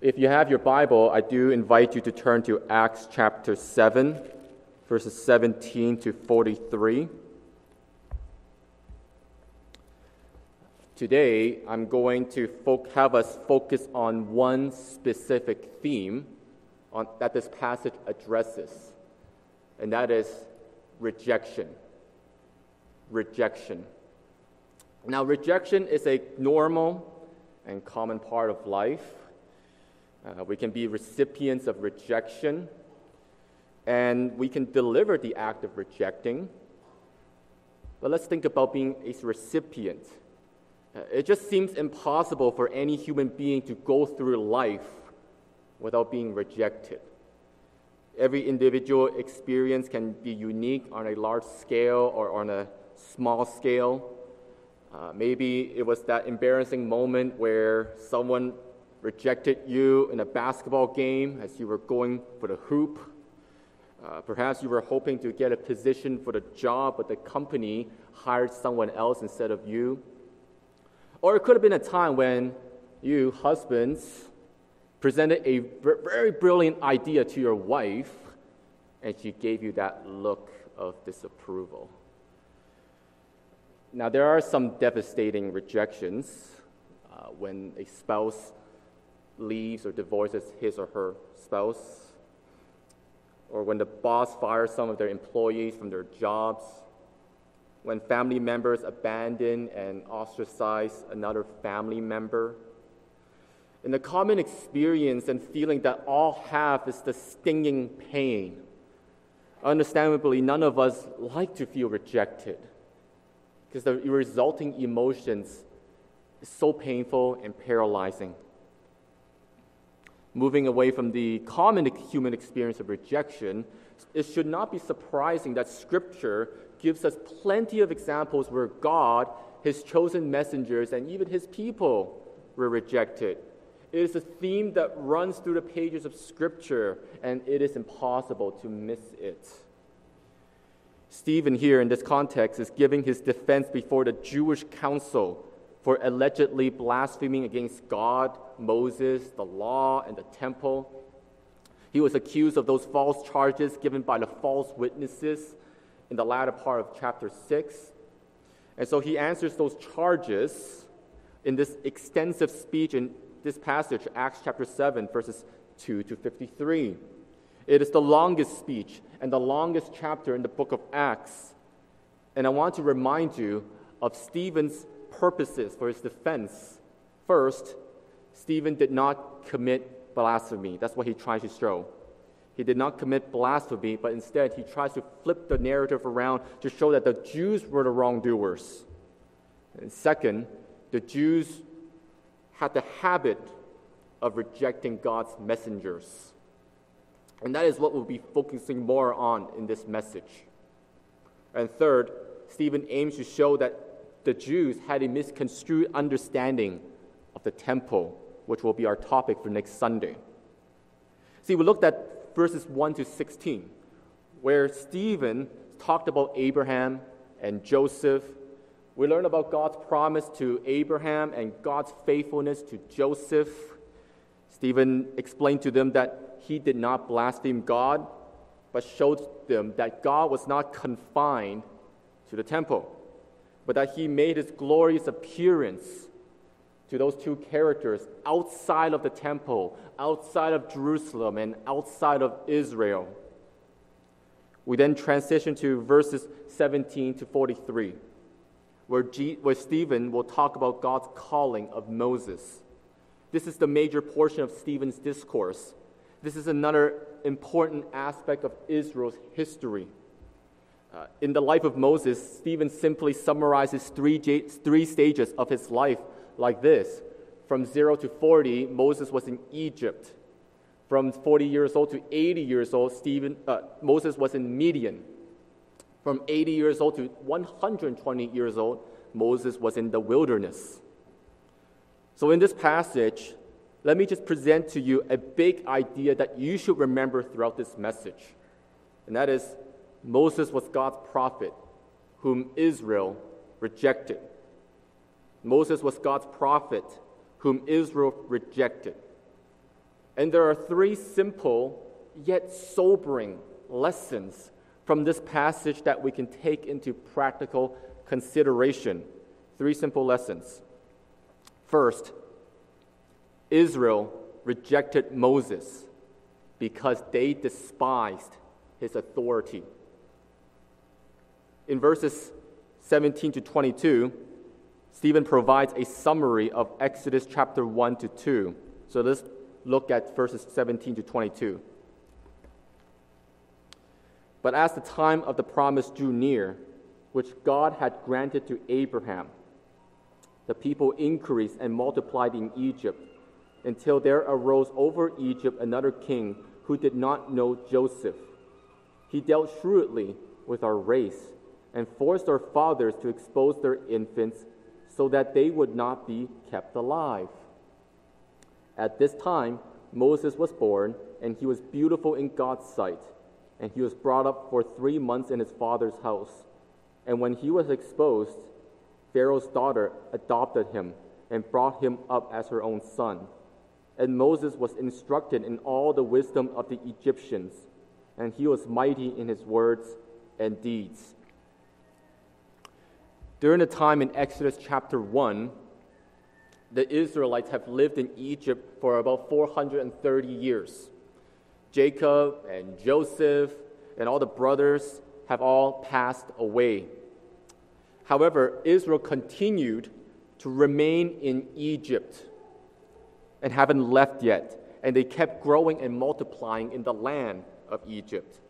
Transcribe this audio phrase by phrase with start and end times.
[0.00, 4.20] If you have your Bible, I do invite you to turn to Acts chapter 7,
[4.88, 7.08] verses 17 to 43.
[10.96, 12.48] Today, I'm going to
[12.94, 16.26] have us focus on one specific theme
[16.92, 18.70] on, that this passage addresses,
[19.78, 20.28] and that is
[20.98, 21.68] rejection.
[23.10, 23.84] Rejection.
[25.06, 27.30] Now, rejection is a normal
[27.66, 29.04] and common part of life.
[30.28, 32.68] Uh, we can be recipients of rejection,
[33.86, 36.48] and we can deliver the act of rejecting.
[38.00, 40.04] But let's think about being a recipient.
[40.94, 44.86] Uh, it just seems impossible for any human being to go through life
[45.80, 47.00] without being rejected.
[48.18, 52.66] Every individual experience can be unique on a large scale or on a
[52.96, 54.10] small scale.
[54.92, 58.52] Uh, maybe it was that embarrassing moment where someone
[59.02, 62.98] rejected you in a basketball game as you were going for the hoop.
[64.04, 67.88] Uh, perhaps you were hoping to get a position for the job, but the company
[68.12, 70.02] hired someone else instead of you.
[71.20, 72.54] Or it could have been a time when
[73.02, 74.24] you, husbands,
[75.00, 78.12] presented a very brilliant idea to your wife,
[79.02, 81.88] and she gave you that look of disapproval.
[83.92, 86.50] Now, there are some devastating rejections
[87.12, 88.52] uh, when a spouse
[89.38, 92.06] leaves or divorces his or her spouse,
[93.50, 96.64] or when the boss fires some of their employees from their jobs,
[97.82, 102.54] when family members abandon and ostracize another family member.
[103.84, 108.60] And the common experience and feeling that all have is the stinging pain.
[109.64, 112.58] Understandably, none of us like to feel rejected
[113.68, 115.64] because the resulting emotions
[116.42, 118.34] is so painful and paralyzing.
[120.38, 123.64] Moving away from the common human experience of rejection,
[124.14, 129.26] it should not be surprising that Scripture gives us plenty of examples where God,
[129.64, 132.22] His chosen messengers, and even His people
[132.54, 133.38] were rejected.
[133.90, 138.52] It is a theme that runs through the pages of Scripture, and it is impossible
[138.52, 139.44] to miss it.
[141.10, 145.44] Stephen, here in this context, is giving his defense before the Jewish council
[145.82, 151.04] for allegedly blaspheming against God, Moses, the law, and the temple.
[151.92, 155.54] He was accused of those false charges given by the false witnesses
[156.10, 157.74] in the latter part of chapter 6.
[158.76, 160.84] And so he answers those charges
[161.44, 163.10] in this extensive speech in
[163.42, 165.44] this passage, Acts chapter 7, verses
[165.78, 166.96] 2 to 53.
[167.66, 171.54] It is the longest speech and the longest chapter in the book of Acts.
[172.36, 173.64] And I want to remind you
[174.00, 176.78] of Stephen's purposes for his defense.
[177.26, 177.74] First,
[178.32, 180.78] Stephen did not commit blasphemy.
[180.78, 181.86] That's what he tries to show.
[182.56, 186.68] He did not commit blasphemy, but instead he tries to flip the narrative around to
[186.68, 188.84] show that the Jews were the wrongdoers.
[189.80, 190.46] And second,
[190.90, 191.62] the Jews
[192.54, 193.38] had the habit
[194.20, 196.32] of rejecting God's messengers.
[197.42, 200.46] And that is what we'll be focusing more on in this message.
[201.54, 202.10] And third,
[202.48, 203.87] Stephen aims to show that
[204.28, 206.80] the Jews had a misconstrued understanding
[207.34, 210.16] of the temple, which will be our topic for next Sunday.
[211.44, 213.70] See, we looked at verses 1 to 16,
[214.42, 217.00] where Stephen talked about Abraham
[217.40, 218.22] and Joseph.
[218.96, 223.48] We learned about God's promise to Abraham and God's faithfulness to Joseph.
[224.50, 228.06] Stephen explained to them that he did not blaspheme God,
[228.74, 231.62] but showed them that God was not confined
[232.28, 232.94] to the temple,
[233.68, 235.82] but that he made his glorious appearance
[236.88, 243.06] to those two characters outside of the temple, outside of Jerusalem, and outside of Israel.
[244.64, 247.92] We then transition to verses 17 to 43,
[248.86, 252.62] where, G- where Stephen will talk about God's calling of Moses.
[253.32, 255.74] This is the major portion of Stephen's discourse.
[256.22, 259.88] This is another important aspect of Israel's history.
[260.94, 265.98] Uh, in the life of Moses, Stephen simply summarizes three, three stages of his life
[266.38, 267.02] like this
[267.46, 270.12] From 0 to 40, Moses was in Egypt.
[270.88, 275.04] From 40 years old to 80 years old, Stephen, uh, Moses was in Midian.
[276.02, 278.82] From 80 years old to 120 years old,
[279.12, 280.80] Moses was in the wilderness.
[282.14, 283.34] So, in this passage,
[283.84, 287.76] let me just present to you a big idea that you should remember throughout this
[287.76, 288.34] message.
[289.06, 289.54] And that is
[290.02, 291.52] Moses was God's prophet,
[292.18, 293.16] whom Israel
[293.60, 294.18] rejected.
[295.42, 296.84] Moses was God's prophet,
[297.38, 298.94] whom Israel rejected.
[300.16, 301.84] And there are three simple
[302.24, 304.50] yet sobering lessons
[304.84, 309.04] from this passage that we can take into practical consideration.
[309.58, 310.62] Three simple lessons.
[311.66, 312.12] First,
[313.50, 314.12] Israel
[314.44, 315.84] rejected Moses
[316.58, 318.32] because they despised
[318.80, 319.62] his authority.
[321.68, 322.32] In verses
[322.80, 324.10] 17 to 22,
[324.90, 328.56] Stephen provides a summary of Exodus chapter 1 to 2.
[328.88, 329.22] So let's
[329.66, 331.60] look at verses 17 to 22.
[334.40, 336.56] But as the time of the promise drew near,
[337.12, 339.26] which God had granted to Abraham,
[340.46, 343.04] the people increased and multiplied in Egypt
[343.64, 348.16] until there arose over Egypt another king who did not know Joseph.
[349.10, 350.16] He dealt shrewdly
[350.46, 351.20] with our race
[351.78, 354.44] and forced our fathers to expose their infants
[354.88, 357.28] so that they would not be kept alive.
[358.76, 359.60] At this time,
[359.92, 362.98] Moses was born, and he was beautiful in God's sight,
[363.60, 366.32] and he was brought up for three months in his father's house.
[367.06, 368.38] And when he was exposed,
[369.12, 370.94] Pharaoh's daughter adopted him
[371.30, 373.28] and brought him up as her own son.
[373.96, 377.52] And Moses was instructed in all the wisdom of the Egyptians,
[378.18, 379.86] and he was mighty in his words
[380.40, 381.14] and deeds.
[383.40, 385.50] During the time in Exodus chapter 1,
[386.72, 390.90] the Israelites have lived in Egypt for about 430 years.
[391.70, 393.52] Jacob and Joseph
[393.96, 396.86] and all the brothers have all passed away.
[398.04, 399.90] However, Israel continued
[400.38, 402.24] to remain in Egypt
[403.42, 408.40] and haven't left yet, and they kept growing and multiplying in the land of Egypt.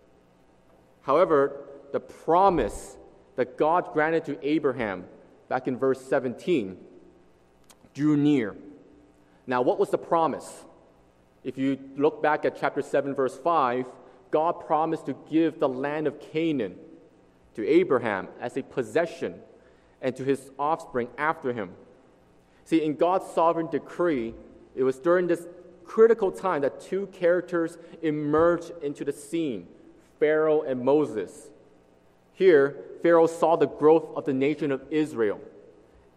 [1.02, 2.97] However, the promise
[3.38, 5.04] that God granted to Abraham
[5.48, 6.76] back in verse 17
[7.94, 8.56] drew near.
[9.46, 10.64] Now, what was the promise?
[11.44, 13.86] If you look back at chapter 7, verse 5,
[14.32, 16.74] God promised to give the land of Canaan
[17.54, 19.36] to Abraham as a possession
[20.02, 21.70] and to his offspring after him.
[22.64, 24.34] See, in God's sovereign decree,
[24.74, 25.46] it was during this
[25.84, 29.68] critical time that two characters emerged into the scene
[30.18, 31.50] Pharaoh and Moses.
[32.38, 35.40] Here, Pharaoh saw the growth of the nation of Israel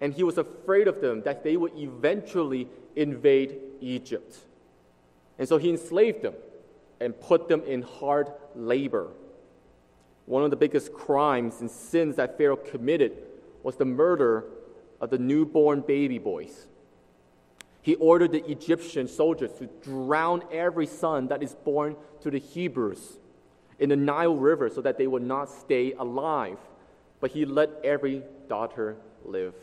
[0.01, 4.38] and he was afraid of them that they would eventually invade Egypt.
[5.39, 6.35] And so he enslaved them
[7.00, 9.07] and put them in hard labor.
[10.27, 13.13] One of the biggest crimes and sins that Pharaoh committed
[13.63, 14.45] was the murder
[15.00, 16.67] of the newborn baby boys.
[17.81, 23.17] He ordered the Egyptian soldiers to drown every son that is born to the Hebrews
[23.81, 26.60] in the Nile River so that they would not stay alive.
[27.19, 28.95] But he let every daughter
[29.25, 29.56] live.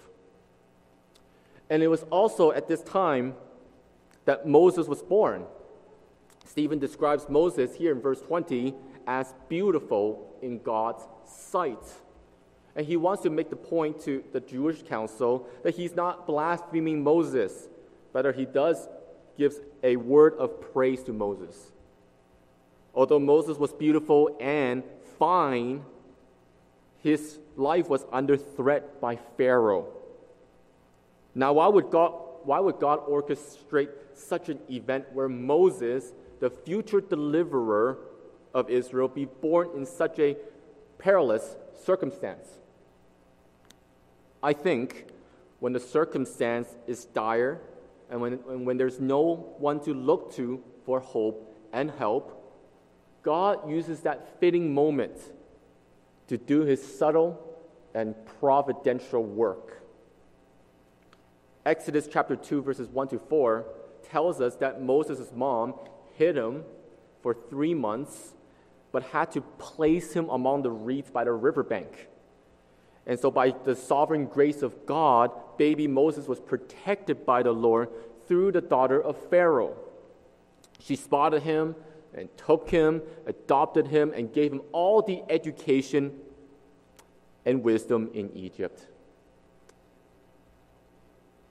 [1.71, 3.35] And it was also at this time
[4.25, 5.47] that Moses was born.
[6.45, 8.75] Stephen describes Moses here in verse 20
[9.07, 11.83] as beautiful in God's sight.
[12.75, 17.03] And he wants to make the point to the Jewish council that he's not blaspheming
[17.03, 17.69] Moses,
[18.13, 18.89] but he does
[19.37, 21.71] gives a word of praise to Moses.
[22.99, 24.83] Although Moses was beautiful and
[25.21, 25.85] fine,
[27.01, 29.87] his life was under threat by Pharaoh.
[31.33, 32.13] Now, why would God,
[32.43, 37.99] why would God orchestrate such an event where Moses, the future deliverer
[38.53, 40.37] of Israel, be born in such a
[40.99, 42.49] perilous circumstance?
[44.43, 45.07] I think
[45.61, 47.61] when the circumstance is dire
[48.11, 52.35] and when, and when there's no one to look to for hope and help,
[53.29, 55.21] God uses that fitting moment
[56.29, 57.39] to do his subtle
[57.95, 59.83] and providential work.
[61.67, 63.67] Exodus chapter 2, verses 1 to 4
[64.09, 65.75] tells us that Moses' mom
[66.15, 66.65] hid him
[67.21, 68.33] for three months,
[68.93, 72.09] but had to place him among the reeds by the riverbank.
[73.07, 77.91] And so, by the sovereign grace of God, baby Moses was protected by the Lord
[78.27, 79.77] through the daughter of Pharaoh.
[80.81, 81.77] She spotted him
[82.15, 86.19] and took him, adopted him, and gave him all the education
[87.45, 88.87] and wisdom in Egypt.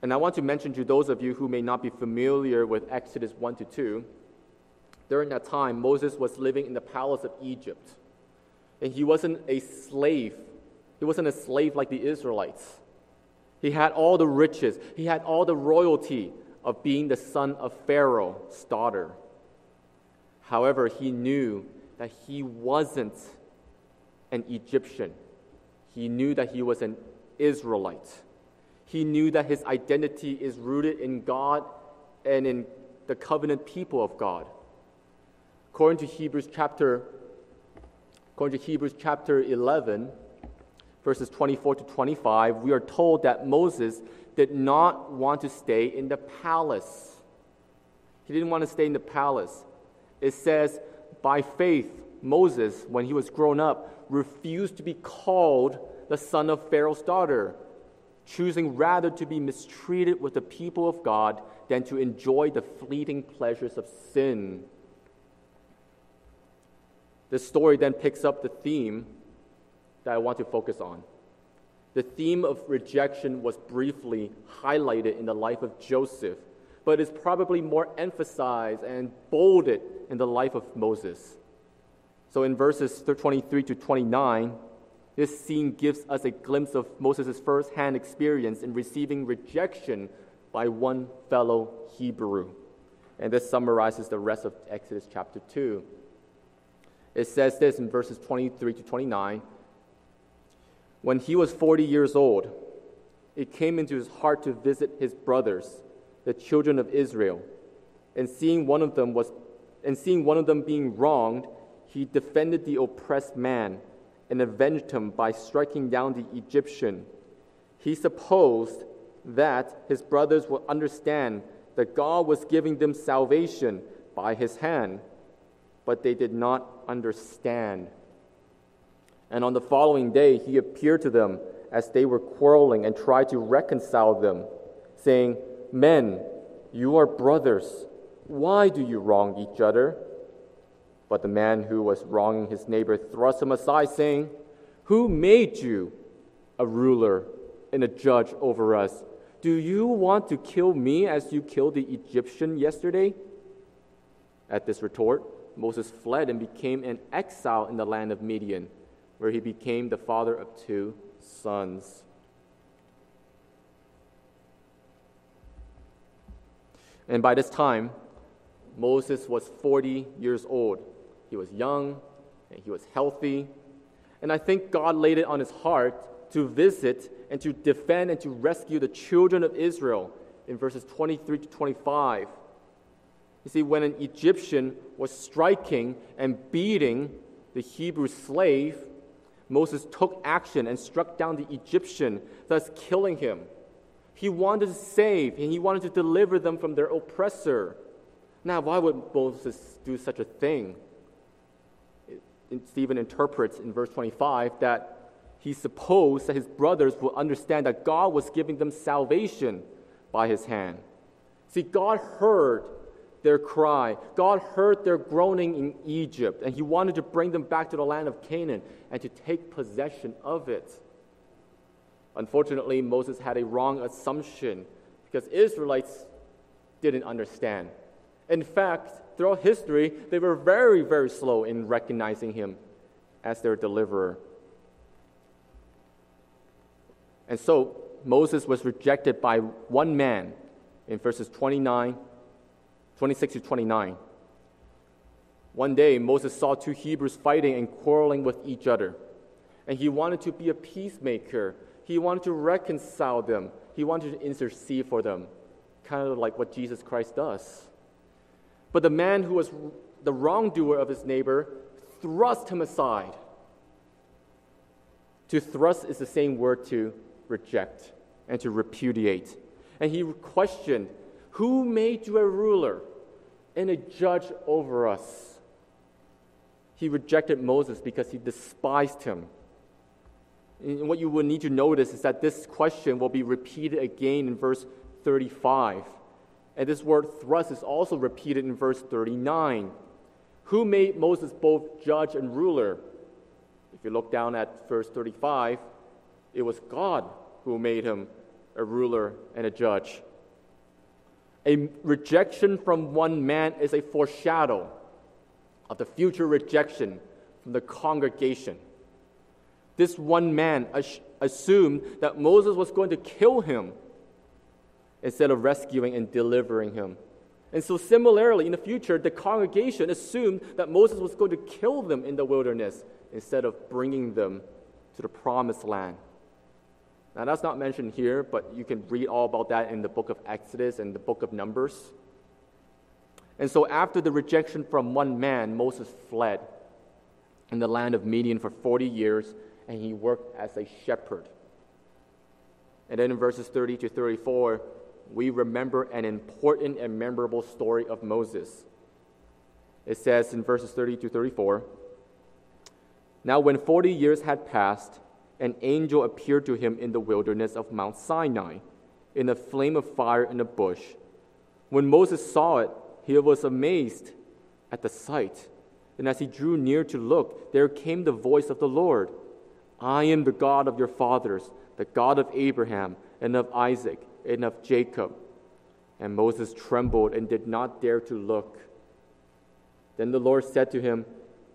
[0.02, 2.92] And I want to mention to those of you who may not be familiar with
[2.92, 4.06] Exodus 1 to 2,
[5.10, 7.96] during that time, Moses was living in the palace of Egypt.
[8.82, 10.36] And he wasn't a slave.
[11.00, 12.78] He wasn't a slave like the Israelites.
[13.62, 16.32] He had all the riches, he had all the royalty
[16.64, 19.12] of being the son of Pharaoh's daughter.
[20.50, 21.66] However, he knew
[21.98, 23.16] that he wasn't
[24.32, 25.14] an Egyptian,
[25.94, 26.96] he knew that he was an
[27.38, 28.22] Israelite.
[28.86, 31.66] He knew that his identity is rooted in God
[32.24, 32.66] and in
[33.08, 34.46] the covenant people of God.
[35.74, 37.04] According to Hebrews chapter
[38.34, 40.10] according to Hebrews chapter 11,
[41.04, 44.00] verses 24 to 25, we are told that Moses
[44.36, 47.18] did not want to stay in the palace.
[48.26, 49.66] He didn't want to stay in the palace.
[50.22, 50.80] It says,
[51.22, 51.90] by faith,
[52.22, 55.78] Moses, when he was grown up, refused to be called
[56.10, 57.56] the son of Pharaoh's daughter,
[58.26, 63.24] choosing rather to be mistreated with the people of God than to enjoy the fleeting
[63.24, 64.64] pleasures of sin.
[67.30, 69.06] This story then picks up the theme
[70.04, 71.04] that I want to focus on.
[71.94, 74.32] The theme of rejection was briefly
[74.62, 76.38] highlighted in the life of Joseph,
[76.88, 81.36] but is probably more emphasized and bolded in the life of Moses.
[82.30, 84.54] So in verses 23 to 29,
[85.18, 90.08] this scene gives us a glimpse of Moses' first hand experience in receiving rejection
[90.54, 92.52] by one fellow Hebrew.
[93.20, 95.84] And this summarizes the rest of Exodus chapter 2.
[97.16, 99.42] It says this in verses 23 to 29
[101.02, 102.50] When he was 40 years old,
[103.36, 105.82] it came into his heart to visit his brothers,
[106.28, 107.42] the children of Israel.
[108.18, 109.32] And seeing one of them was
[109.86, 111.48] and seeing one of them being wronged,
[111.86, 113.80] he defended the oppressed man
[114.30, 117.06] and avenged him by striking down the Egyptian.
[117.78, 118.84] He supposed
[119.24, 121.44] that his brothers would understand
[121.78, 123.82] that God was giving them salvation
[124.14, 125.00] by his hand,
[125.86, 127.88] but they did not understand.
[129.32, 131.40] And on the following day, he appeared to them
[131.72, 134.44] as they were quarreling and tried to reconcile them,
[134.98, 135.38] saying,
[135.72, 136.22] Men,
[136.72, 137.86] you are brothers.
[138.26, 139.98] Why do you wrong each other?
[141.10, 144.30] But the man who was wronging his neighbor thrust him aside, saying,
[144.86, 145.94] Who made you
[146.60, 147.26] a ruler
[147.72, 149.04] and a judge over us?
[149.42, 153.14] Do you want to kill me as you killed the Egyptian yesterday?
[154.50, 155.24] At this retort,
[155.58, 158.68] Moses fled and became an exile in the land of Midian,
[159.18, 162.04] where he became the father of two sons.
[167.08, 167.92] And by this time,
[168.78, 170.80] Moses was 40 years old.
[171.30, 172.00] He was young
[172.52, 173.48] and he was healthy.
[174.22, 178.20] And I think God laid it on his heart to visit and to defend and
[178.22, 180.12] to rescue the children of Israel
[180.48, 182.28] in verses 23 to 25.
[183.46, 187.12] You see, when an Egyptian was striking and beating
[187.54, 188.78] the Hebrew slave,
[189.50, 193.40] Moses took action and struck down the Egyptian, thus killing him.
[194.18, 197.78] He wanted to save and he wanted to deliver them from their oppressor.
[198.44, 200.76] Now, why would Moses do such a thing?
[202.66, 208.12] Stephen interprets in verse 25 that he supposed that his brothers would understand that God
[208.12, 209.62] was giving them salvation
[210.12, 210.80] by his hand.
[211.50, 212.64] See, God heard
[213.22, 213.98] their cry.
[214.16, 217.86] God heard their groaning in Egypt, and he wanted to bring them back to the
[217.86, 220.72] land of Canaan and to take possession of it.
[222.18, 224.66] Unfortunately, Moses had a wrong assumption
[225.06, 226.06] because Israelites
[226.82, 227.70] didn't understand.
[228.28, 232.58] In fact, throughout history, they were very, very slow in recognizing him
[233.24, 234.18] as their deliverer.
[237.28, 240.34] And so Moses was rejected by one man
[240.88, 241.96] in verses 29,
[242.98, 243.96] 26 to 29.
[245.54, 248.96] One day, Moses saw two Hebrews fighting and quarreling with each other.
[249.68, 251.56] And he wanted to be a peacemaker.
[251.88, 253.50] He wanted to reconcile them.
[253.74, 255.28] He wanted to intercede for them,
[255.86, 257.70] kind of like what Jesus Christ does.
[258.74, 259.52] But the man who was
[260.04, 261.48] the wrongdoer of his neighbor
[262.02, 263.14] thrust him aside.
[265.30, 266.94] To thrust is the same word to
[267.30, 267.94] reject
[268.28, 269.38] and to repudiate.
[269.80, 270.90] And he questioned,
[271.32, 272.82] Who made you a ruler
[273.56, 275.36] and a judge over us?
[276.76, 279.28] He rejected Moses because he despised him.
[280.64, 284.28] And what you will need to notice is that this question will be repeated again
[284.28, 284.66] in verse
[285.04, 285.84] 35.
[286.56, 289.72] And this word thrust is also repeated in verse 39.
[290.46, 292.80] Who made Moses both judge and ruler?
[293.74, 295.60] If you look down at verse 35,
[296.34, 297.06] it was God
[297.44, 298.08] who made him
[298.56, 300.02] a ruler and a judge.
[301.46, 304.70] A rejection from one man is a foreshadow
[305.70, 307.00] of the future rejection
[307.44, 308.58] from the congregation.
[309.78, 310.68] This one man
[311.22, 313.74] assumed that Moses was going to kill him
[315.02, 316.98] instead of rescuing and delivering him.
[317.54, 321.82] And so, similarly, in the future, the congregation assumed that Moses was going to kill
[321.82, 324.42] them in the wilderness instead of bringing them
[324.96, 325.96] to the promised land.
[327.16, 330.10] Now, that's not mentioned here, but you can read all about that in the book
[330.10, 331.92] of Exodus and the book of Numbers.
[333.40, 336.42] And so, after the rejection from one man, Moses fled
[337.52, 339.34] in the land of Midian for 40 years,
[339.68, 341.28] and he worked as a shepherd.
[342.90, 344.62] And then in verses 30 to 34,
[345.14, 348.66] we remember an important and memorable story of Moses.
[349.86, 351.64] It says in verses 30 to 34
[353.24, 355.00] Now, when 40 years had passed,
[355.40, 358.58] an angel appeared to him in the wilderness of Mount Sinai,
[359.16, 360.82] in a flame of fire in a bush.
[361.70, 362.70] When Moses saw it,
[363.06, 364.12] he was amazed
[364.72, 365.48] at the sight.
[365.98, 369.10] And as he drew near to look, there came the voice of the Lord
[369.80, 374.44] I am the God of your fathers, the God of Abraham, and of Isaac, and
[374.44, 375.16] of Jacob.
[376.00, 378.60] And Moses trembled and did not dare to look.
[379.98, 381.06] Then the Lord said to him,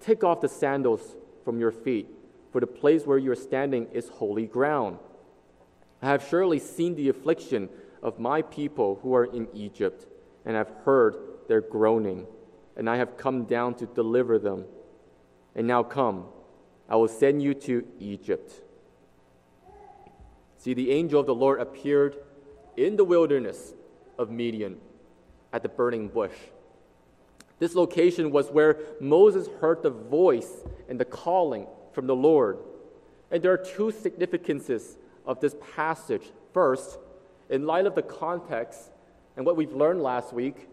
[0.00, 2.08] Take off the sandals from your feet,
[2.50, 4.98] for the place where you are standing is holy ground.
[6.00, 7.68] I have surely seen the affliction
[8.02, 10.06] of my people who are in Egypt,
[10.44, 12.26] and have heard their groaning,
[12.76, 14.64] and I have come down to deliver them.
[15.54, 16.26] And now come,
[16.92, 18.52] I will send you to Egypt.
[20.58, 22.18] See, the angel of the Lord appeared
[22.76, 23.72] in the wilderness
[24.18, 24.76] of Midian
[25.54, 26.34] at the burning bush.
[27.58, 32.58] This location was where Moses heard the voice and the calling from the Lord.
[33.30, 36.30] And there are two significances of this passage.
[36.52, 36.98] First,
[37.48, 38.90] in light of the context
[39.38, 40.68] and what we've learned last week,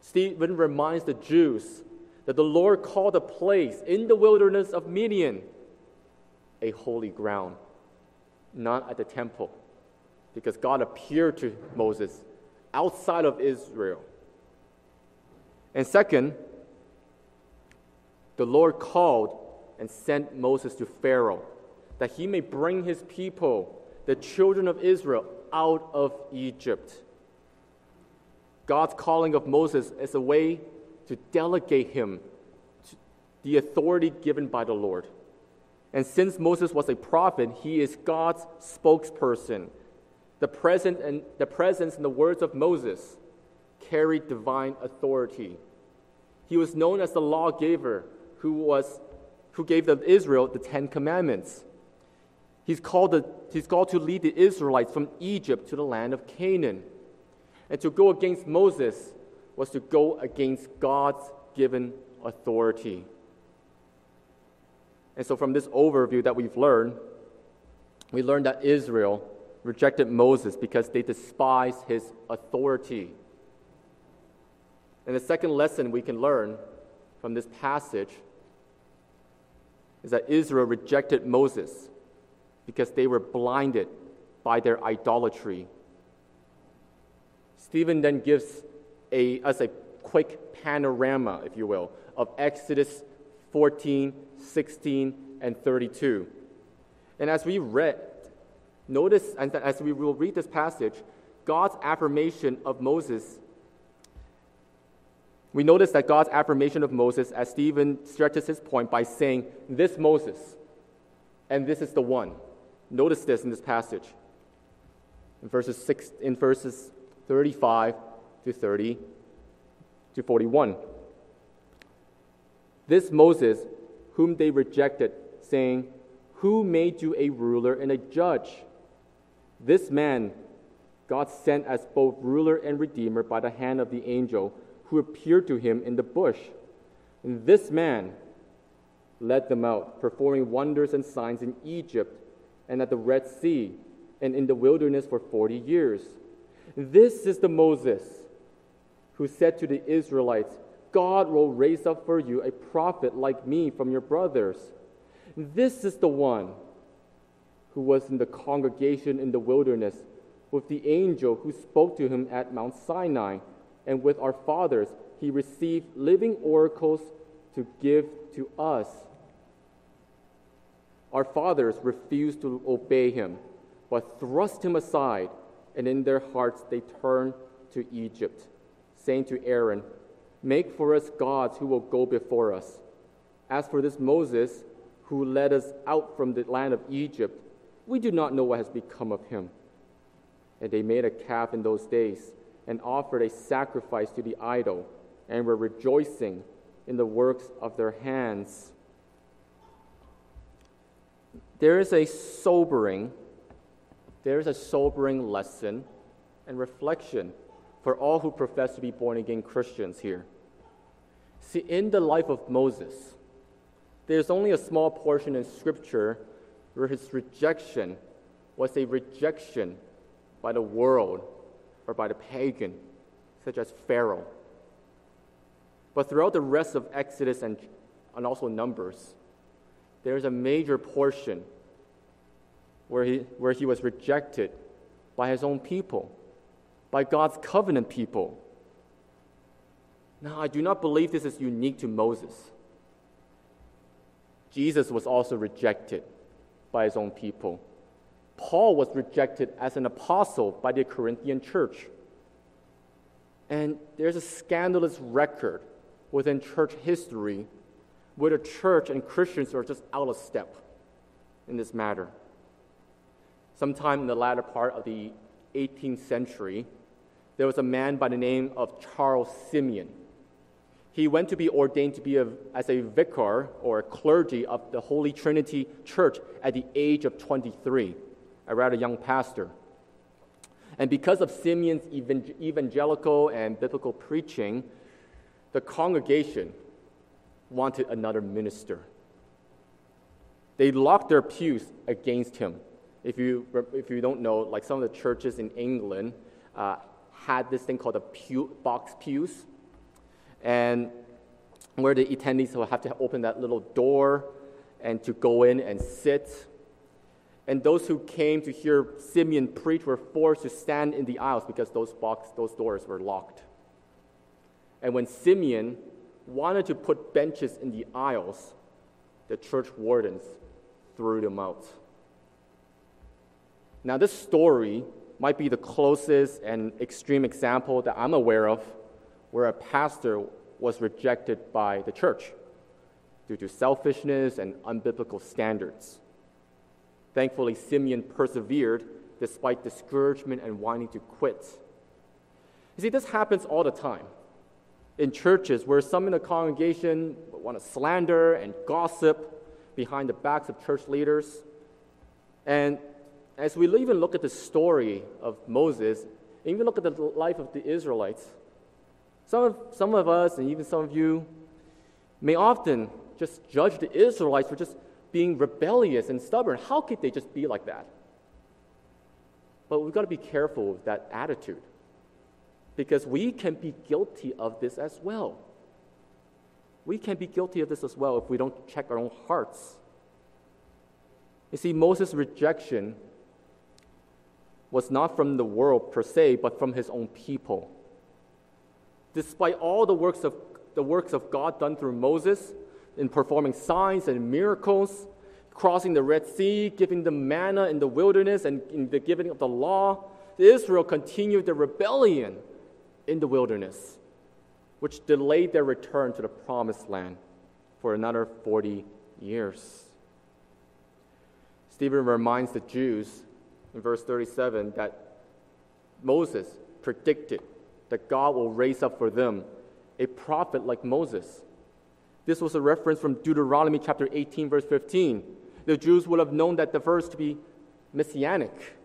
[0.00, 1.82] Stephen reminds the Jews
[2.24, 5.42] that the Lord called a place in the wilderness of Midian
[6.62, 7.56] a holy ground,
[8.54, 9.50] not at the temple,
[10.34, 12.20] because God appeared to Moses
[12.74, 14.02] outside of Israel.
[15.74, 16.34] And second,
[18.36, 19.38] the Lord called
[19.78, 21.44] and sent Moses to Pharaoh
[21.98, 26.94] that he may bring his people, the children of Israel, out of Egypt.
[28.66, 30.60] God's calling of Moses is a way
[31.06, 32.20] to delegate him
[33.42, 35.06] the authority given by the Lord.
[35.92, 39.68] And since Moses was a prophet, he is God's spokesperson.
[40.40, 43.16] The, present and, the presence and the words of Moses
[43.88, 45.56] carried divine authority.
[46.46, 48.04] He was known as the lawgiver
[48.38, 49.00] who, was,
[49.52, 51.64] who gave the Israel the Ten Commandments.
[52.64, 56.26] He's called, the, he's called to lead the Israelites from Egypt to the land of
[56.26, 56.82] Canaan.
[57.70, 59.12] And to go against Moses
[59.56, 61.24] was to go against God's
[61.54, 61.92] given
[62.24, 63.04] authority.
[65.18, 66.94] And so, from this overview that we've learned,
[68.10, 69.28] we learned that Israel
[69.64, 73.10] rejected Moses because they despised his authority.
[75.06, 76.56] And the second lesson we can learn
[77.20, 78.10] from this passage
[80.02, 81.90] is that Israel rejected Moses
[82.64, 83.88] because they were blinded
[84.42, 85.66] by their idolatry
[87.58, 88.44] Stephen then gives
[89.12, 89.68] a, us a
[90.02, 93.02] quick panorama, if you will, of Exodus
[93.52, 96.26] 14, 16, and 32.
[97.18, 97.96] And as we read,
[98.86, 100.94] notice, and as we will read this passage,
[101.44, 103.38] God's affirmation of Moses.
[105.52, 109.96] We notice that God's affirmation of Moses, as Stephen stretches his point by saying, This
[109.96, 110.56] Moses,
[111.48, 112.32] and this is the one.
[112.90, 114.04] Notice this in this passage.
[115.42, 116.90] In verses, six, in verses
[117.28, 117.94] 35
[118.44, 118.98] to 30
[120.14, 120.76] to 41.
[122.86, 123.60] This Moses,
[124.18, 125.86] whom they rejected, saying,
[126.34, 128.48] Who made you a ruler and a judge?
[129.60, 130.32] This man
[131.06, 134.52] God sent as both ruler and redeemer by the hand of the angel
[134.86, 136.38] who appeared to him in the bush.
[137.22, 138.12] And this man
[139.20, 142.12] led them out, performing wonders and signs in Egypt
[142.68, 143.76] and at the Red Sea
[144.20, 146.02] and in the wilderness for 40 years.
[146.76, 148.02] This is the Moses
[149.14, 150.54] who said to the Israelites,
[150.92, 154.56] God will raise up for you a prophet like me from your brothers.
[155.36, 156.50] This is the one
[157.74, 159.94] who was in the congregation in the wilderness
[160.50, 163.38] with the angel who spoke to him at Mount Sinai,
[163.86, 164.88] and with our fathers
[165.20, 167.00] he received living oracles
[167.54, 168.88] to give to us.
[171.12, 173.38] Our fathers refused to obey him,
[173.90, 175.30] but thrust him aside
[175.78, 177.34] and in their hearts they turned
[177.72, 178.42] to Egypt,
[178.96, 179.82] saying to Aaron,
[180.42, 182.78] Make for us gods who will go before us.
[183.50, 184.64] As for this Moses,
[185.04, 187.38] who led us out from the land of Egypt,
[187.86, 189.50] we do not know what has become of him.
[190.60, 192.32] And they made a calf in those days
[192.66, 194.86] and offered a sacrifice to the idol
[195.28, 196.42] and were rejoicing
[196.86, 198.72] in the works of their hands.
[201.58, 203.12] There is a sobering
[204.24, 205.84] there is a sobering lesson
[206.46, 207.32] and reflection
[207.88, 210.26] for all who profess to be born again Christians here.
[211.40, 212.92] See, in the life of Moses,
[214.06, 216.18] there's only a small portion in Scripture
[216.74, 217.96] where his rejection
[218.58, 219.78] was a rejection
[220.42, 221.26] by the world
[221.86, 222.74] or by the pagan,
[223.42, 224.26] such as Pharaoh.
[225.94, 227.56] But throughout the rest of Exodus and,
[228.14, 229.14] and also Numbers,
[230.04, 231.42] there's a major portion
[232.88, 234.50] where he, where he was rejected
[235.16, 236.14] by his own people,
[236.90, 238.42] by God's covenant people.
[240.20, 242.32] Now, I do not believe this is unique to Moses.
[244.50, 246.02] Jesus was also rejected
[246.72, 247.60] by his own people.
[248.36, 251.86] Paul was rejected as an apostle by the Corinthian church.
[253.50, 255.62] And there's a scandalous record
[256.10, 257.46] within church history
[258.16, 260.56] where the church and Christians are just out of step
[261.46, 262.08] in this matter.
[263.56, 265.12] Sometime in the latter part of the
[265.54, 266.66] 18th century,
[267.38, 269.88] there was a man by the name of Charles Simeon.
[270.92, 274.72] He went to be ordained to be a, as a vicar or a clergy of
[274.72, 277.94] the Holy Trinity Church at the age of 23,
[278.48, 279.48] a rather young pastor.
[280.80, 284.64] And because of Simeon's evangelical and biblical preaching,
[285.52, 286.52] the congregation
[287.50, 288.80] wanted another minister.
[290.56, 292.56] They locked their pews against him.
[293.04, 296.14] If you, if you don't know, like some of the churches in England
[296.56, 296.76] uh,
[297.26, 299.44] had this thing called the pew, box pews,
[300.42, 300.90] and
[301.76, 304.24] where the attendees will have to open that little door
[304.80, 306.46] and to go in and sit.
[307.46, 311.44] And those who came to hear Simeon preach were forced to stand in the aisles
[311.46, 313.42] because those, box, those doors were locked.
[314.82, 315.76] And when Simeon
[316.26, 318.52] wanted to put benches in the aisles,
[319.28, 320.22] the church wardens
[320.96, 321.64] threw them out.
[323.82, 324.84] Now, this story
[325.18, 328.64] might be the closest and extreme example that I'm aware of
[329.30, 330.22] where a pastor
[330.58, 332.32] was rejected by the church
[333.26, 335.98] due to selfishness and unbiblical standards.
[337.14, 338.84] Thankfully, Simeon persevered
[339.20, 341.44] despite discouragement and wanting to quit.
[342.76, 344.06] You see, this happens all the time
[344.98, 350.48] in churches where some in the congregation want to slander and gossip behind the backs
[350.48, 351.38] of church leaders.
[352.46, 352.78] And
[353.38, 356.04] as we even look at the story of Moses,
[356.44, 358.26] even look at the life of the Israelites,
[359.26, 361.24] some of, some of us, and even some of you,
[362.20, 364.76] may often just judge the Israelites for just
[365.12, 366.58] being rebellious and stubborn.
[366.68, 367.86] How could they just be like that?
[369.68, 371.62] But we've got to be careful with that attitude
[372.74, 375.38] because we can be guilty of this as well.
[376.84, 379.76] We can be guilty of this as well if we don't check our own hearts.
[381.52, 382.96] You see, Moses' rejection
[384.70, 387.70] was not from the world per se, but from his own people.
[389.14, 390.34] Despite all the works of,
[390.74, 392.52] the works of God done through Moses
[392.96, 395.06] in performing signs and miracles,
[395.54, 399.38] crossing the Red Sea, giving them manna in the wilderness, and in the giving of
[399.38, 400.04] the law,
[400.36, 402.36] Israel continued their rebellion
[403.06, 403.98] in the wilderness,
[404.80, 407.16] which delayed their return to the promised land
[407.80, 408.84] for another 40
[409.20, 409.84] years.
[411.70, 413.22] Stephen reminds the Jews
[413.78, 415.20] in verse 37 that
[416.02, 416.48] Moses
[416.82, 417.40] predicted
[417.90, 419.44] that God will raise up for them
[420.00, 421.42] a prophet like Moses.
[422.26, 425.22] This was a reference from Deuteronomy chapter 18, verse 15.
[425.64, 427.36] The Jews would have known that the verse to be
[427.92, 428.76] messianic.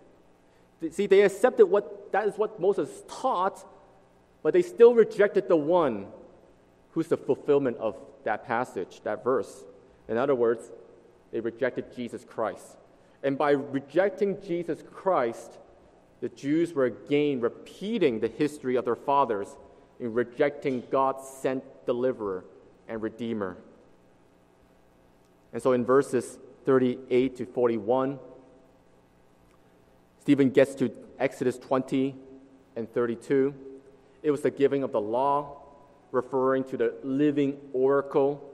[0.91, 3.65] See, they accepted what that is what Moses taught,
[4.43, 6.05] but they still rejected the one
[6.91, 9.63] who's the fulfillment of that passage, that verse.
[10.07, 10.69] In other words,
[11.31, 12.77] they rejected Jesus Christ.
[13.23, 15.57] And by rejecting Jesus Christ,
[16.19, 19.47] the Jews were again repeating the history of their fathers
[19.99, 22.43] in rejecting God's sent deliverer
[22.87, 23.57] and redeemer.
[25.53, 28.19] And so in verses 38 to 41,
[30.21, 32.15] Stephen gets to Exodus 20
[32.75, 33.53] and 32.
[34.21, 35.61] It was the giving of the law,
[36.11, 38.49] referring to the living oracle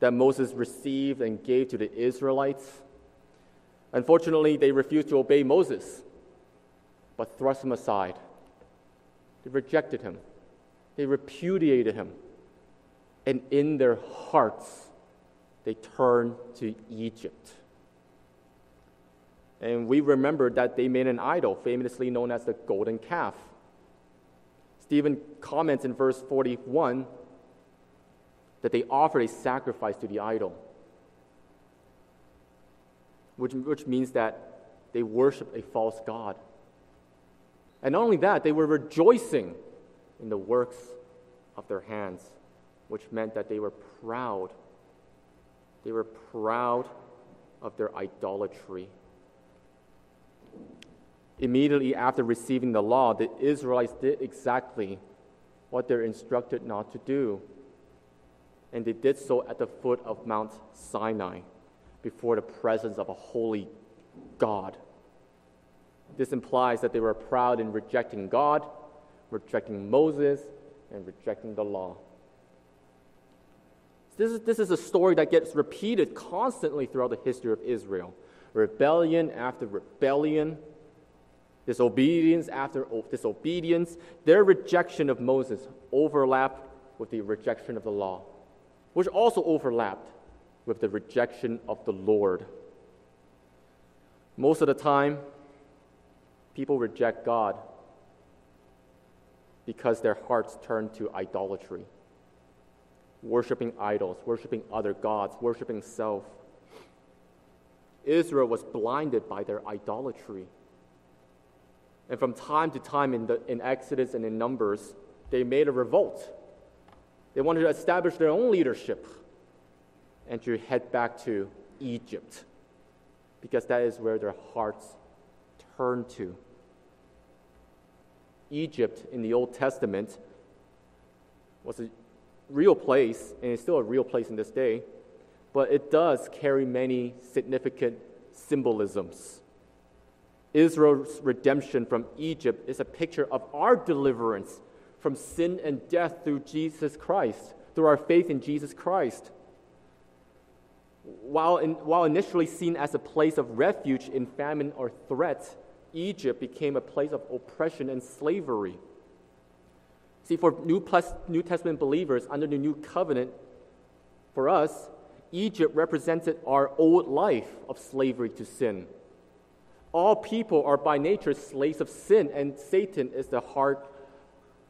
[0.00, 2.82] that Moses received and gave to the Israelites.
[3.94, 6.02] Unfortunately, they refused to obey Moses,
[7.16, 8.18] but thrust him aside.
[9.44, 10.18] They rejected him,
[10.96, 12.10] they repudiated him,
[13.24, 14.88] and in their hearts,
[15.62, 17.52] they turned to Egypt.
[19.60, 23.34] And we remember that they made an idol, famously known as the golden calf.
[24.80, 27.06] Stephen comments in verse 41
[28.62, 30.58] that they offered a sacrifice to the idol,
[33.36, 34.38] which, which means that
[34.92, 36.36] they worshiped a false God.
[37.82, 39.54] And not only that, they were rejoicing
[40.20, 40.76] in the works
[41.56, 42.22] of their hands.
[42.88, 44.50] which meant that they were proud.
[45.84, 46.88] They were proud
[47.62, 48.88] of their idolatry.
[51.38, 54.98] Immediately after receiving the law, the Israelites did exactly
[55.70, 57.40] what they're instructed not to do.
[58.72, 61.40] And they did so at the foot of Mount Sinai,
[62.04, 63.66] before the presence of a holy
[64.38, 64.76] God.
[66.16, 68.64] This implies that they were proud in rejecting God,
[69.30, 70.40] rejecting Moses,
[70.92, 71.96] and rejecting the law.
[74.16, 78.14] This is, this is a story that gets repeated constantly throughout the history of Israel.
[78.52, 80.58] Rebellion after rebellion,
[81.66, 83.96] disobedience after disobedience.
[84.24, 86.68] Their rejection of Moses overlapped
[87.00, 88.22] with the rejection of the law,
[88.92, 90.08] which also overlapped
[90.66, 92.46] with the rejection of the Lord.
[94.36, 95.18] Most of the time,
[96.54, 97.56] people reject God
[99.66, 101.84] because their hearts turn to idolatry,
[103.22, 106.24] worshiping idols, worshiping other gods, worshiping self.
[108.04, 110.46] Israel was blinded by their idolatry.
[112.10, 114.94] And from time to time in, the, in Exodus and in Numbers,
[115.30, 116.28] they made a revolt.
[117.34, 119.06] They wanted to establish their own leadership
[120.28, 121.48] and to head back to
[121.80, 122.44] Egypt
[123.40, 124.86] because that is where their hearts
[125.76, 126.34] turn to.
[128.50, 130.16] Egypt in the Old Testament
[131.62, 131.90] was a
[132.48, 134.82] real place, and it's still a real place in this day,
[135.52, 137.98] but it does carry many significant
[138.32, 139.40] symbolisms.
[140.54, 144.60] Israel's redemption from Egypt is a picture of our deliverance
[145.00, 149.30] from sin and death through Jesus Christ, through our faith in Jesus Christ.
[151.04, 155.54] While, in, while initially seen as a place of refuge in famine or threat,
[155.92, 158.78] Egypt became a place of oppression and slavery.
[160.24, 163.30] See, for New, Plus, New Testament believers under the New Covenant,
[164.34, 164.88] for us,
[165.32, 168.86] Egypt represented our old life of slavery to sin.
[169.92, 173.78] All people are by nature slaves of sin, and Satan is the hard,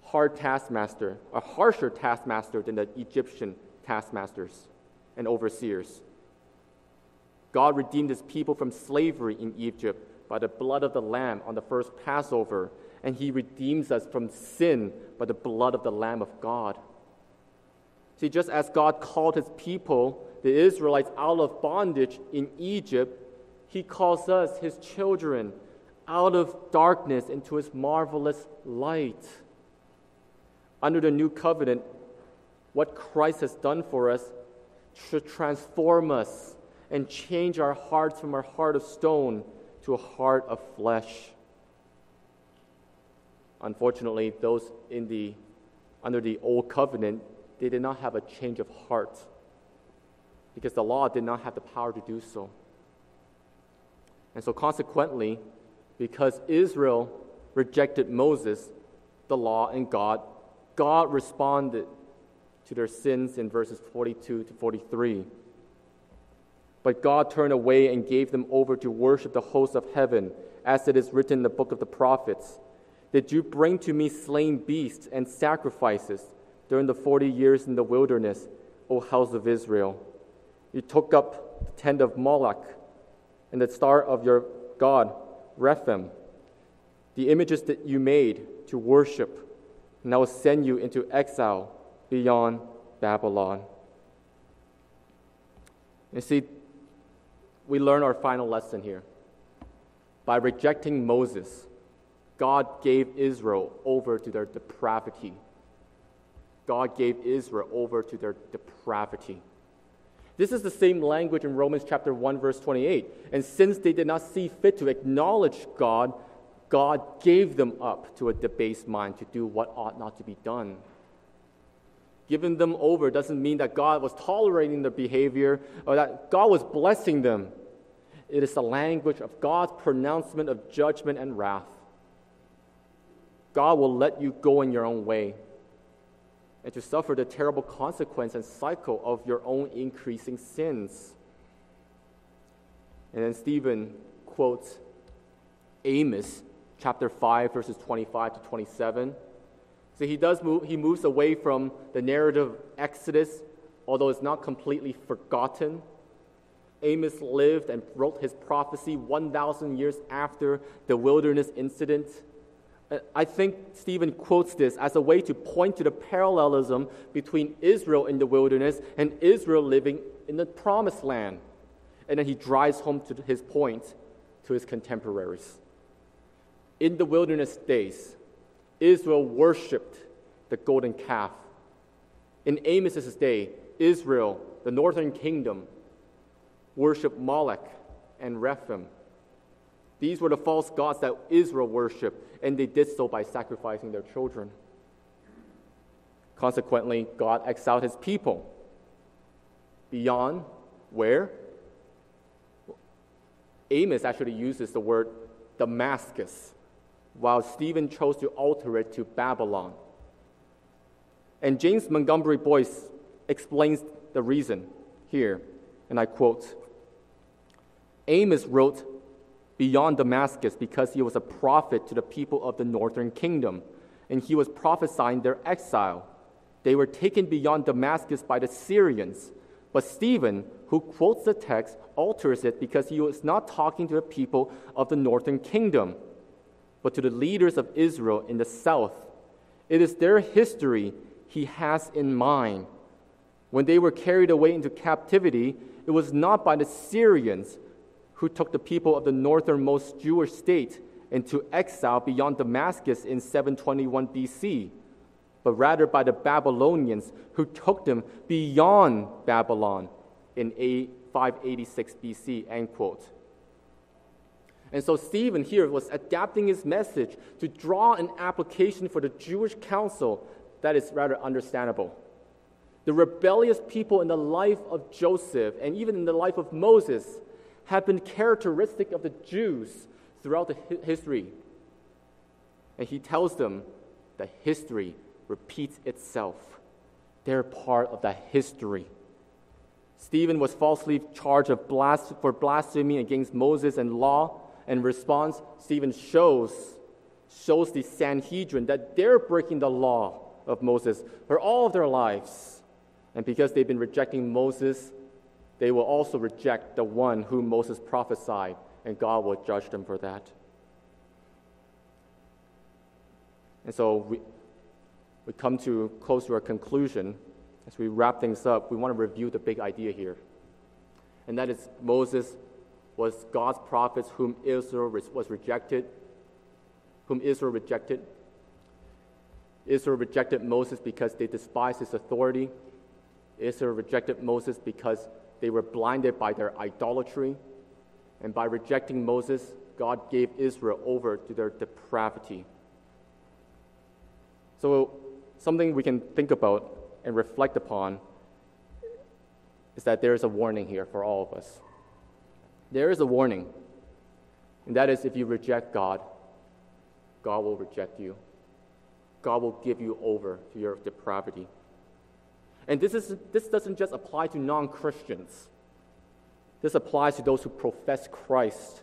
[0.03, 3.55] hard taskmaster, a harsher taskmaster than the Egyptian
[3.87, 4.69] taskmasters
[5.17, 6.03] and overseers.
[7.55, 11.55] God redeemed his people from slavery in Egypt by the blood of the Lamb on
[11.55, 12.73] the first Passover,
[13.05, 16.77] and he redeems us from sin by the blood of the Lamb of God.
[18.17, 23.23] See, just as God called his people, the Israelites, out of bondage in Egypt,
[23.69, 25.53] he calls us, his children,
[26.09, 29.29] out of darkness into his marvelous light.
[30.83, 31.83] Under the new covenant,
[32.73, 34.23] what Christ has done for us
[35.09, 36.54] should transform us
[36.91, 39.45] and change our hearts from our heart of stone
[39.85, 41.31] to a heart of flesh.
[43.61, 45.35] Unfortunately, those in the,
[46.03, 47.23] under the old covenant,
[47.59, 49.19] they did not have a change of heart
[50.55, 52.51] because the law did not have the power to do so.
[54.35, 55.39] And so, consequently,
[55.99, 57.11] because Israel
[57.55, 58.69] rejected Moses,
[59.29, 60.21] the law, and God,
[60.77, 61.87] God responded
[62.67, 65.25] to their sins in verses 42 to 43.
[66.85, 70.31] But God turned away and gave them over to worship the host of heaven,
[70.65, 72.61] as it is written in the book of the prophets.
[73.11, 76.21] Did you bring to me slain beasts and sacrifices
[76.69, 78.47] during the forty years in the wilderness,
[78.89, 80.01] O house of Israel?
[80.73, 82.65] You took up the tent of Moloch
[83.51, 84.45] and the star of your
[84.79, 85.13] God,
[85.59, 86.11] Rephan,
[87.15, 89.49] the images that you made to worship,
[90.03, 91.71] and I will send you into exile
[92.11, 92.61] beyond
[93.01, 93.63] Babylon.
[96.13, 96.43] You see,
[97.67, 99.03] we learn our final lesson here.
[100.25, 101.67] By rejecting Moses,
[102.39, 105.35] God gave Israel over to their depravity.
[106.67, 109.41] God gave Israel over to their depravity.
[110.37, 113.07] This is the same language in Romans chapter 1 verse 28.
[113.33, 116.13] And since they did not see fit to acknowledge God,
[116.69, 120.37] God gave them up to a debased mind to do what ought not to be
[120.43, 120.77] done.
[122.29, 126.63] Giving them over doesn't mean that God was tolerating their behavior or that God was
[126.63, 127.49] blessing them.
[128.29, 131.67] It is the language of God's pronouncement of judgment and wrath.
[133.53, 135.35] God will let you go in your own way
[136.65, 141.13] and to suffer the terrible consequence and cycle of your own increasing sins.
[143.13, 144.79] And then Stephen quotes
[145.85, 146.43] Amos
[146.79, 149.15] chapter 5, verses 25 to 27.
[149.99, 153.43] So he does move, he moves away from the narrative of Exodus,
[153.87, 155.83] although it's not completely forgotten.
[156.83, 162.09] Amos lived and wrote his prophecy 1,000 years after the wilderness incident.
[162.91, 167.55] Uh, I think Stephen quotes this as a way to point to the parallelism between
[167.61, 171.39] Israel in the wilderness and Israel living in the promised land.
[172.09, 173.95] And then he drives home to his point
[174.47, 175.59] to his contemporaries.
[176.81, 178.17] In the wilderness days,
[178.85, 179.97] Israel worshiped
[180.51, 181.31] the golden calf.
[182.45, 185.65] In Amos's day, Israel, the northern kingdom,
[186.77, 187.67] worshiped Moloch
[188.21, 188.85] and Rephan.
[190.01, 194.03] These were the false gods that Israel worshiped, and they did so by sacrificing their
[194.13, 194.51] children.
[196.37, 198.51] Consequently, God exiled his people
[199.91, 200.45] beyond
[200.91, 201.31] where?
[203.71, 205.09] Amos actually uses the word
[205.59, 206.53] Damascus,
[207.15, 209.73] while Stephen chose to alter it to Babylon.
[211.41, 212.89] And James Montgomery Boice
[213.29, 214.67] explains the reason
[215.09, 215.41] here,
[215.91, 216.47] and I quote
[218.09, 218.85] Amos wrote
[219.57, 223.63] beyond Damascus because he was a prophet to the people of the northern kingdom,
[224.11, 226.07] and he was prophesying their exile.
[226.65, 229.31] They were taken beyond Damascus by the Syrians.
[229.73, 234.03] But Stephen, who quotes the text, alters it because he was not talking to the
[234.03, 235.97] people of the northern kingdom,
[236.85, 238.93] but to the leaders of Israel in the south.
[239.71, 240.93] It is their history
[241.27, 242.67] he has in mind.
[243.51, 247.57] When they were carried away into captivity, it was not by the Syrians
[248.13, 250.79] who took the people of the northernmost Jewish state
[251.11, 254.69] into exile beyond Damascus in 721 BC,
[255.43, 259.89] but rather by the Babylonians who took them beyond Babylon
[260.37, 260.51] in
[261.15, 262.45] 586 BC.
[262.51, 263.14] End quote.
[264.75, 269.55] And so Stephen here was adapting his message to draw an application for the Jewish
[269.61, 270.27] council
[270.63, 271.97] that is rather understandable.
[272.85, 277.07] The rebellious people in the life of Joseph and even in the life of Moses
[277.67, 279.87] have been characteristic of the Jews
[280.25, 281.27] throughout the history.
[282.77, 283.63] And he tells them
[284.19, 284.97] that history
[285.29, 286.35] repeats itself.
[287.25, 288.87] They're part of that history.
[289.99, 294.41] Stephen was falsely charged of blas- for blasphemy against Moses and law.
[294.67, 296.53] In response, Stephen shows,
[297.45, 302.63] shows the Sanhedrin that they're breaking the law of Moses for all of their lives.
[303.15, 304.91] And because they've been rejecting Moses
[305.59, 309.99] they will also reject the one whom Moses prophesied, and God will judge them for
[309.99, 310.27] that.
[313.65, 314.21] And so we,
[315.27, 317.15] we come to close to our conclusion.
[317.67, 320.17] As we wrap things up, we want to review the big idea here.
[321.27, 322.37] And that is Moses
[322.97, 325.87] was God's prophets whom Israel was rejected,
[327.07, 328.01] whom Israel rejected.
[329.67, 332.51] Israel rejected Moses because they despised his authority.
[333.39, 335.09] Israel rejected Moses because
[335.41, 337.37] they were blinded by their idolatry,
[338.23, 342.45] and by rejecting Moses, God gave Israel over to their depravity.
[344.61, 344.91] So,
[345.39, 347.99] something we can think about and reflect upon
[349.77, 351.61] is that there is a warning here for all of us.
[352.73, 353.47] There is a warning,
[354.67, 356.01] and that is if you reject God,
[357.23, 358.17] God will reject you.
[359.23, 361.47] God will give you over to your depravity.
[362.69, 365.49] And this, is, this doesn't just apply to non Christians,
[366.63, 368.83] this applies to those who profess Christ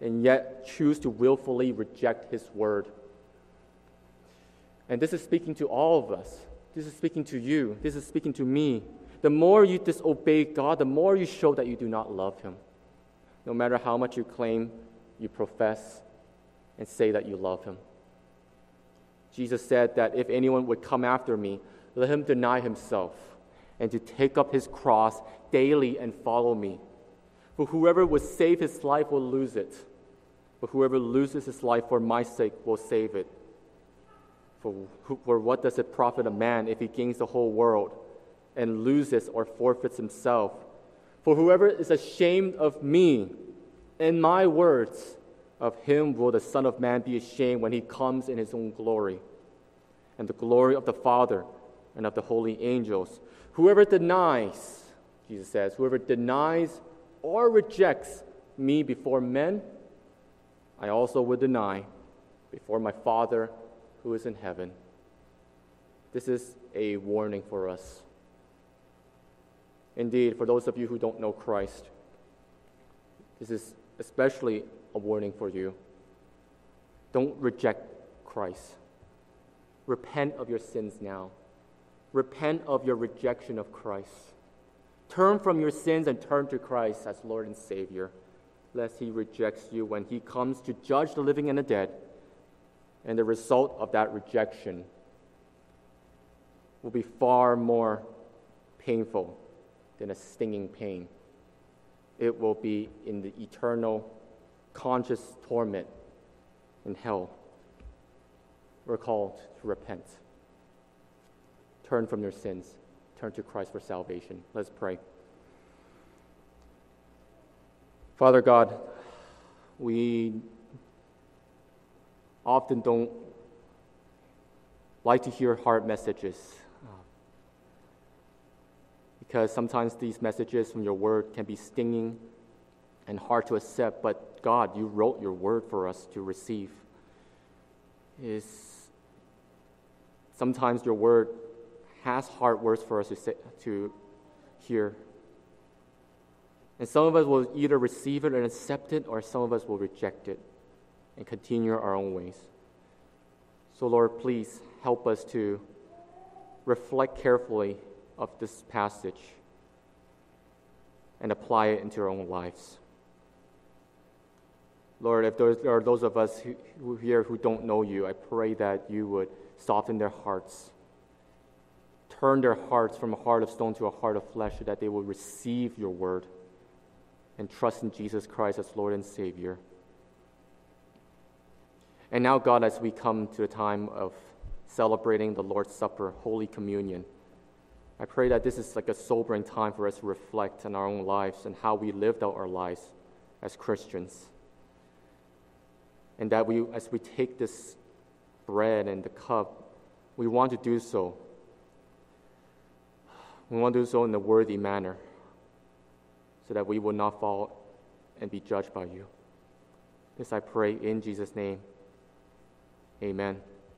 [0.00, 2.86] and yet choose to willfully reject his word.
[4.88, 6.38] And this is speaking to all of us.
[6.74, 7.76] This is speaking to you.
[7.82, 8.82] This is speaking to me.
[9.22, 12.54] The more you disobey God, the more you show that you do not love him.
[13.48, 14.70] No matter how much you claim,
[15.18, 16.02] you profess,
[16.76, 17.78] and say that you love him.
[19.32, 21.58] Jesus said that if anyone would come after me,
[21.94, 23.14] let him deny himself
[23.80, 26.78] and to take up his cross daily and follow me.
[27.56, 29.74] For whoever would save his life will lose it,
[30.60, 33.28] but whoever loses his life for my sake will save it.
[34.60, 34.74] For,
[35.24, 37.92] for what does it profit a man if he gains the whole world
[38.56, 40.52] and loses or forfeits himself?
[41.28, 43.28] For whoever is ashamed of me
[44.00, 45.18] and my words,
[45.60, 48.70] of him will the Son of Man be ashamed when he comes in his own
[48.70, 49.18] glory
[50.16, 51.44] and the glory of the Father
[51.94, 53.20] and of the holy angels.
[53.52, 54.84] Whoever denies,
[55.28, 56.80] Jesus says, whoever denies
[57.20, 58.24] or rejects
[58.56, 59.60] me before men,
[60.80, 61.84] I also will deny
[62.50, 63.50] before my Father
[64.02, 64.70] who is in heaven.
[66.14, 68.00] This is a warning for us.
[69.98, 71.84] Indeed, for those of you who don't know Christ,
[73.40, 74.62] this is especially
[74.94, 75.74] a warning for you.
[77.12, 77.84] Don't reject
[78.24, 78.76] Christ.
[79.86, 81.30] Repent of your sins now.
[82.12, 84.34] Repent of your rejection of Christ.
[85.08, 88.12] Turn from your sins and turn to Christ as Lord and Savior,
[88.74, 91.90] lest He rejects you when He comes to judge the living and the dead
[93.04, 94.84] And the result of that rejection
[96.82, 98.02] will be far more
[98.78, 99.36] painful
[99.98, 101.08] than a stinging pain.
[102.18, 104.10] It will be in the eternal
[104.72, 105.86] conscious torment
[106.84, 107.30] in hell.
[108.86, 110.04] We're called to repent.
[111.84, 112.74] Turn from your sins.
[113.20, 114.42] Turn to Christ for salvation.
[114.54, 114.98] Let's pray.
[118.16, 118.76] Father God,
[119.78, 120.34] we
[122.44, 123.10] often don't
[125.04, 126.36] like to hear hard messages
[129.28, 132.18] because sometimes these messages from your word can be stinging
[133.06, 136.70] and hard to accept, but God, you wrote your word for us to receive.
[138.22, 138.88] Is
[140.38, 141.28] sometimes your word
[142.04, 143.92] has hard words for us to, say, to
[144.60, 144.96] hear.
[146.78, 149.66] And some of us will either receive it and accept it, or some of us
[149.66, 150.40] will reject it
[151.18, 152.36] and continue our own ways.
[153.78, 155.60] So, Lord, please help us to
[156.64, 157.76] reflect carefully
[158.18, 159.20] of this passage
[161.20, 162.78] and apply it into our own lives.
[165.00, 168.12] Lord, if there are those of us who, who here who don't know you, I
[168.12, 170.70] pray that you would soften their hearts,
[172.20, 174.80] turn their hearts from a heart of stone to a heart of flesh, so that
[174.80, 176.26] they will receive your word
[177.38, 179.58] and trust in Jesus Christ as Lord and Savior.
[182.10, 184.12] And now, God, as we come to the time of
[184.66, 187.04] celebrating the Lord's Supper, Holy Communion,
[188.00, 190.86] I pray that this is like a sobering time for us to reflect on our
[190.86, 192.80] own lives and how we lived out our lives
[193.42, 194.26] as Christians.
[196.18, 197.76] And that we, as we take this
[198.46, 199.70] bread and the cup,
[200.16, 201.16] we want to do so.
[203.50, 204.96] We want to do so in a worthy manner
[206.46, 207.64] so that we will not fall
[208.20, 209.06] and be judged by you.
[210.16, 211.60] This I pray in Jesus' name.
[213.02, 213.36] Amen.